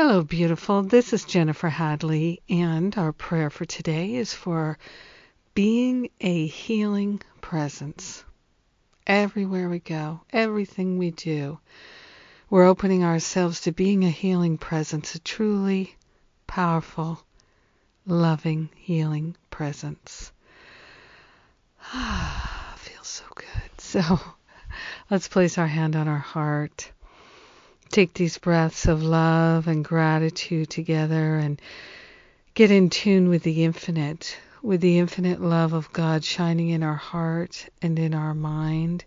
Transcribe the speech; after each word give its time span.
Hello, 0.00 0.22
beautiful. 0.22 0.84
This 0.84 1.12
is 1.12 1.24
Jennifer 1.24 1.68
Hadley, 1.68 2.40
and 2.48 2.96
our 2.96 3.12
prayer 3.12 3.50
for 3.50 3.64
today 3.64 4.14
is 4.14 4.32
for 4.32 4.78
being 5.54 6.10
a 6.20 6.46
healing 6.46 7.20
presence. 7.40 8.22
Everywhere 9.08 9.68
we 9.68 9.80
go, 9.80 10.20
everything 10.30 10.98
we 10.98 11.10
do, 11.10 11.58
we're 12.48 12.68
opening 12.68 13.02
ourselves 13.02 13.62
to 13.62 13.72
being 13.72 14.04
a 14.04 14.08
healing 14.08 14.56
presence, 14.56 15.16
a 15.16 15.18
truly 15.18 15.96
powerful, 16.46 17.20
loving, 18.06 18.68
healing 18.76 19.36
presence. 19.50 20.30
Ah, 21.92 22.74
feels 22.76 23.08
so 23.08 23.24
good. 23.34 23.48
So 23.78 24.20
let's 25.10 25.26
place 25.26 25.58
our 25.58 25.66
hand 25.66 25.96
on 25.96 26.06
our 26.06 26.18
heart 26.18 26.92
take 27.90 28.14
these 28.14 28.38
breaths 28.38 28.86
of 28.86 29.02
love 29.02 29.66
and 29.66 29.84
gratitude 29.84 30.68
together 30.68 31.36
and 31.36 31.60
get 32.54 32.70
in 32.70 32.90
tune 32.90 33.28
with 33.28 33.42
the 33.42 33.64
infinite, 33.64 34.36
with 34.62 34.80
the 34.80 34.98
infinite 34.98 35.40
love 35.40 35.72
of 35.72 35.92
God 35.92 36.22
shining 36.22 36.68
in 36.68 36.82
our 36.82 36.96
heart 36.96 37.68
and 37.80 37.98
in 37.98 38.14
our 38.14 38.34
mind. 38.34 39.04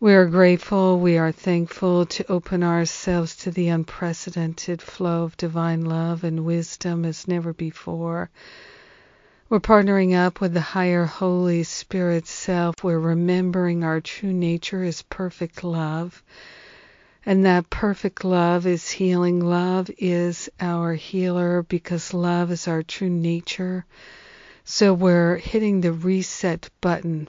We 0.00 0.14
are 0.14 0.26
grateful, 0.26 0.98
we 0.98 1.18
are 1.18 1.32
thankful 1.32 2.06
to 2.06 2.30
open 2.30 2.62
ourselves 2.62 3.36
to 3.36 3.50
the 3.50 3.68
unprecedented 3.68 4.80
flow 4.80 5.24
of 5.24 5.36
divine 5.36 5.84
love 5.84 6.24
and 6.24 6.44
wisdom 6.44 7.04
as 7.04 7.28
never 7.28 7.52
before. 7.52 8.30
We're 9.48 9.60
partnering 9.60 10.14
up 10.14 10.40
with 10.40 10.54
the 10.54 10.60
higher 10.60 11.04
Holy 11.04 11.64
Spirit 11.64 12.26
self. 12.26 12.84
We're 12.84 12.98
remembering 12.98 13.82
our 13.82 14.00
true 14.00 14.32
nature 14.32 14.84
is 14.84 15.02
perfect 15.02 15.64
love 15.64 16.22
and 17.26 17.44
that 17.44 17.70
perfect 17.70 18.24
love 18.24 18.66
is 18.66 18.90
healing. 18.90 19.40
Love 19.40 19.90
is 19.98 20.48
our 20.60 20.94
healer 20.94 21.62
because 21.62 22.14
love 22.14 22.50
is 22.50 22.68
our 22.68 22.82
true 22.82 23.10
nature. 23.10 23.84
So 24.64 24.92
we're 24.92 25.36
hitting 25.36 25.80
the 25.80 25.92
reset 25.92 26.68
button 26.80 27.28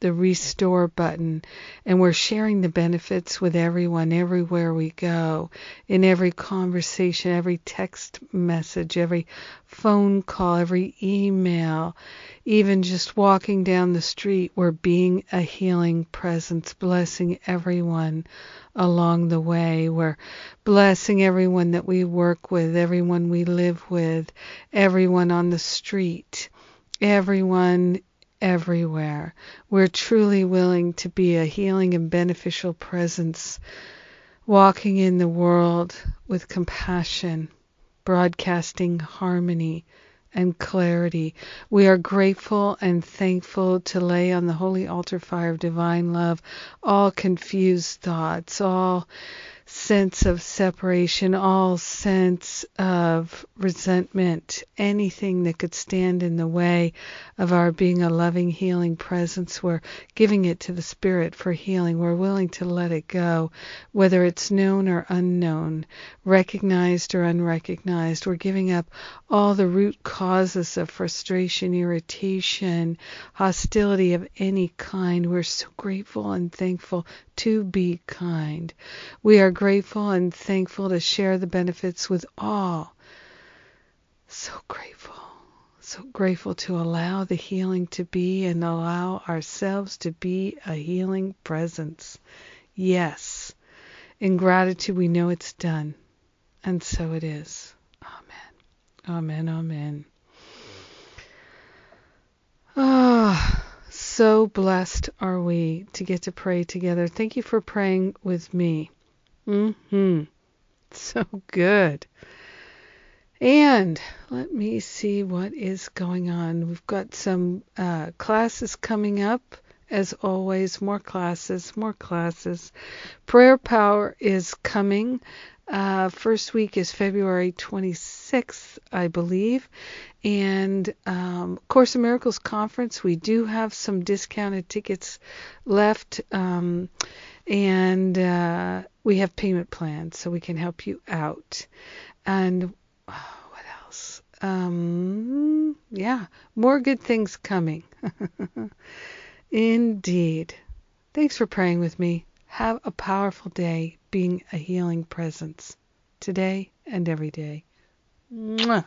the 0.00 0.12
restore 0.12 0.88
button 0.88 1.42
and 1.84 2.00
we're 2.00 2.12
sharing 2.12 2.60
the 2.60 2.68
benefits 2.68 3.40
with 3.40 3.54
everyone 3.54 4.12
everywhere 4.12 4.72
we 4.72 4.90
go 4.90 5.50
in 5.88 6.04
every 6.04 6.32
conversation 6.32 7.32
every 7.32 7.58
text 7.58 8.18
message 8.32 8.96
every 8.96 9.26
phone 9.66 10.22
call 10.22 10.56
every 10.56 10.94
email 11.02 11.96
even 12.44 12.82
just 12.82 13.16
walking 13.16 13.62
down 13.62 13.92
the 13.92 14.02
street 14.02 14.50
we're 14.54 14.70
being 14.70 15.22
a 15.32 15.40
healing 15.40 16.04
presence 16.06 16.74
blessing 16.74 17.38
everyone 17.46 18.24
along 18.76 19.28
the 19.28 19.40
way. 19.40 19.88
We're 19.88 20.16
blessing 20.64 21.22
everyone 21.22 21.72
that 21.72 21.86
we 21.86 22.04
work 22.04 22.52
with 22.52 22.76
everyone 22.76 23.28
we 23.28 23.44
live 23.44 23.90
with 23.90 24.32
everyone 24.72 25.32
on 25.32 25.50
the 25.50 25.58
street 25.58 26.48
everyone 27.00 27.98
everywhere. 28.40 29.34
We're 29.68 29.88
truly 29.88 30.44
willing 30.44 30.94
to 30.94 31.08
be 31.08 31.36
a 31.36 31.44
healing 31.44 31.94
and 31.94 32.10
beneficial 32.10 32.72
presence, 32.74 33.60
walking 34.46 34.96
in 34.96 35.18
the 35.18 35.28
world 35.28 35.94
with 36.26 36.48
compassion, 36.48 37.48
broadcasting 38.04 38.98
harmony 38.98 39.84
and 40.34 40.56
clarity. 40.58 41.34
We 41.70 41.86
are 41.86 41.98
grateful 41.98 42.78
and 42.80 43.04
thankful 43.04 43.80
to 43.80 44.00
lay 44.00 44.32
on 44.32 44.46
the 44.46 44.52
holy 44.52 44.86
altar 44.86 45.18
fire 45.18 45.50
of 45.50 45.58
divine 45.58 46.12
love 46.12 46.40
all 46.82 47.10
confused 47.10 48.00
thoughts, 48.00 48.60
all 48.60 49.08
sense 49.70 50.26
of 50.26 50.42
separation, 50.42 51.34
all 51.34 51.78
sense 51.78 52.64
of 52.78 53.46
resentment, 53.56 54.64
anything 54.76 55.44
that 55.44 55.58
could 55.58 55.74
stand 55.74 56.24
in 56.24 56.36
the 56.36 56.46
way 56.46 56.92
of 57.38 57.52
our 57.52 57.70
being 57.70 58.02
a 58.02 58.10
loving, 58.10 58.50
healing 58.50 58.96
presence. 58.96 59.62
We're 59.62 59.80
giving 60.16 60.44
it 60.44 60.60
to 60.60 60.72
the 60.72 60.82
Spirit 60.82 61.36
for 61.36 61.52
healing. 61.52 61.98
We're 61.98 62.16
willing 62.16 62.48
to 62.50 62.64
let 62.64 62.90
it 62.90 63.06
go, 63.06 63.52
whether 63.92 64.24
it's 64.24 64.50
known 64.50 64.88
or 64.88 65.06
unknown, 65.08 65.86
recognized 66.24 67.14
or 67.14 67.22
unrecognized. 67.22 68.26
We're 68.26 68.34
giving 68.34 68.72
up 68.72 68.90
all 69.28 69.54
the 69.54 69.68
root 69.68 70.02
causes 70.02 70.76
of 70.76 70.90
frustration, 70.90 71.74
irritation, 71.74 72.98
hostility 73.34 74.14
of 74.14 74.28
any 74.36 74.72
kind. 74.76 75.26
We're 75.26 75.44
so 75.44 75.68
grateful 75.76 76.32
and 76.32 76.52
thankful 76.52 77.06
to 77.40 77.64
be 77.64 78.00
kind. 78.06 78.72
We 79.22 79.40
are 79.40 79.50
grateful 79.50 80.10
and 80.10 80.32
thankful 80.32 80.90
to 80.90 81.00
share 81.00 81.38
the 81.38 81.46
benefits 81.46 82.10
with 82.10 82.26
all. 82.36 82.94
So 84.28 84.52
grateful. 84.68 85.14
So 85.80 86.02
grateful 86.12 86.54
to 86.56 86.76
allow 86.76 87.24
the 87.24 87.34
healing 87.34 87.86
to 87.88 88.04
be 88.04 88.44
and 88.44 88.62
allow 88.62 89.22
ourselves 89.26 89.96
to 89.98 90.12
be 90.12 90.58
a 90.66 90.74
healing 90.74 91.34
presence. 91.42 92.18
Yes. 92.74 93.54
In 94.18 94.36
gratitude, 94.36 94.98
we 94.98 95.08
know 95.08 95.30
it's 95.30 95.54
done. 95.54 95.94
And 96.62 96.82
so 96.82 97.14
it 97.14 97.24
is. 97.24 97.74
Amen. 98.04 99.16
Amen. 99.16 99.48
Amen. 99.48 100.04
Ah 102.76 103.64
so 104.20 104.46
blessed 104.46 105.08
are 105.18 105.40
we 105.40 105.86
to 105.94 106.04
get 106.04 106.20
to 106.20 106.30
pray 106.30 106.62
together. 106.62 107.08
Thank 107.08 107.36
you 107.36 107.42
for 107.42 107.62
praying 107.62 108.16
with 108.22 108.52
me. 108.52 108.90
Mhm. 109.48 110.26
So 110.90 111.24
good. 111.46 112.06
And 113.40 113.98
let 114.28 114.52
me 114.52 114.80
see 114.80 115.22
what 115.22 115.54
is 115.54 115.88
going 115.88 116.28
on. 116.28 116.68
We've 116.68 116.86
got 116.86 117.14
some 117.14 117.62
uh, 117.78 118.10
classes 118.18 118.76
coming 118.76 119.22
up. 119.22 119.56
As 119.90 120.12
always, 120.12 120.80
more 120.80 121.00
classes, 121.00 121.76
more 121.76 121.92
classes. 121.92 122.72
Prayer 123.26 123.58
Power 123.58 124.16
is 124.20 124.54
coming. 124.54 125.20
Uh, 125.66 126.08
first 126.08 126.52
week 126.52 126.76
is 126.76 126.92
February 126.92 127.52
26th, 127.52 128.78
I 128.92 129.08
believe. 129.08 129.68
And 130.24 130.92
um, 131.06 131.58
Course 131.68 131.94
in 131.94 132.02
Miracles 132.02 132.38
conference, 132.38 133.04
we 133.04 133.16
do 133.16 133.44
have 133.46 133.72
some 133.74 134.02
discounted 134.02 134.68
tickets 134.68 135.18
left. 135.64 136.20
Um, 136.32 136.88
and 137.46 138.16
uh, 138.18 138.82
we 139.04 139.18
have 139.18 139.34
payment 139.34 139.70
plans 139.70 140.18
so 140.18 140.30
we 140.30 140.40
can 140.40 140.56
help 140.56 140.86
you 140.86 141.00
out. 141.08 141.66
And 142.26 142.74
oh, 143.08 143.36
what 143.50 143.64
else? 143.84 144.22
Um, 144.42 145.76
yeah, 145.90 146.26
more 146.54 146.80
good 146.80 147.00
things 147.00 147.36
coming. 147.36 147.82
Indeed. 149.50 150.54
Thanks 151.12 151.36
for 151.36 151.46
praying 151.46 151.80
with 151.80 151.98
me. 151.98 152.24
Have 152.46 152.80
a 152.84 152.90
powerful 152.90 153.50
day 153.50 153.98
being 154.10 154.44
a 154.52 154.56
healing 154.56 155.04
presence 155.04 155.76
today 156.20 156.70
and 156.86 157.08
every 157.08 157.30
day. 157.30 157.64
Mwah. 158.32 158.84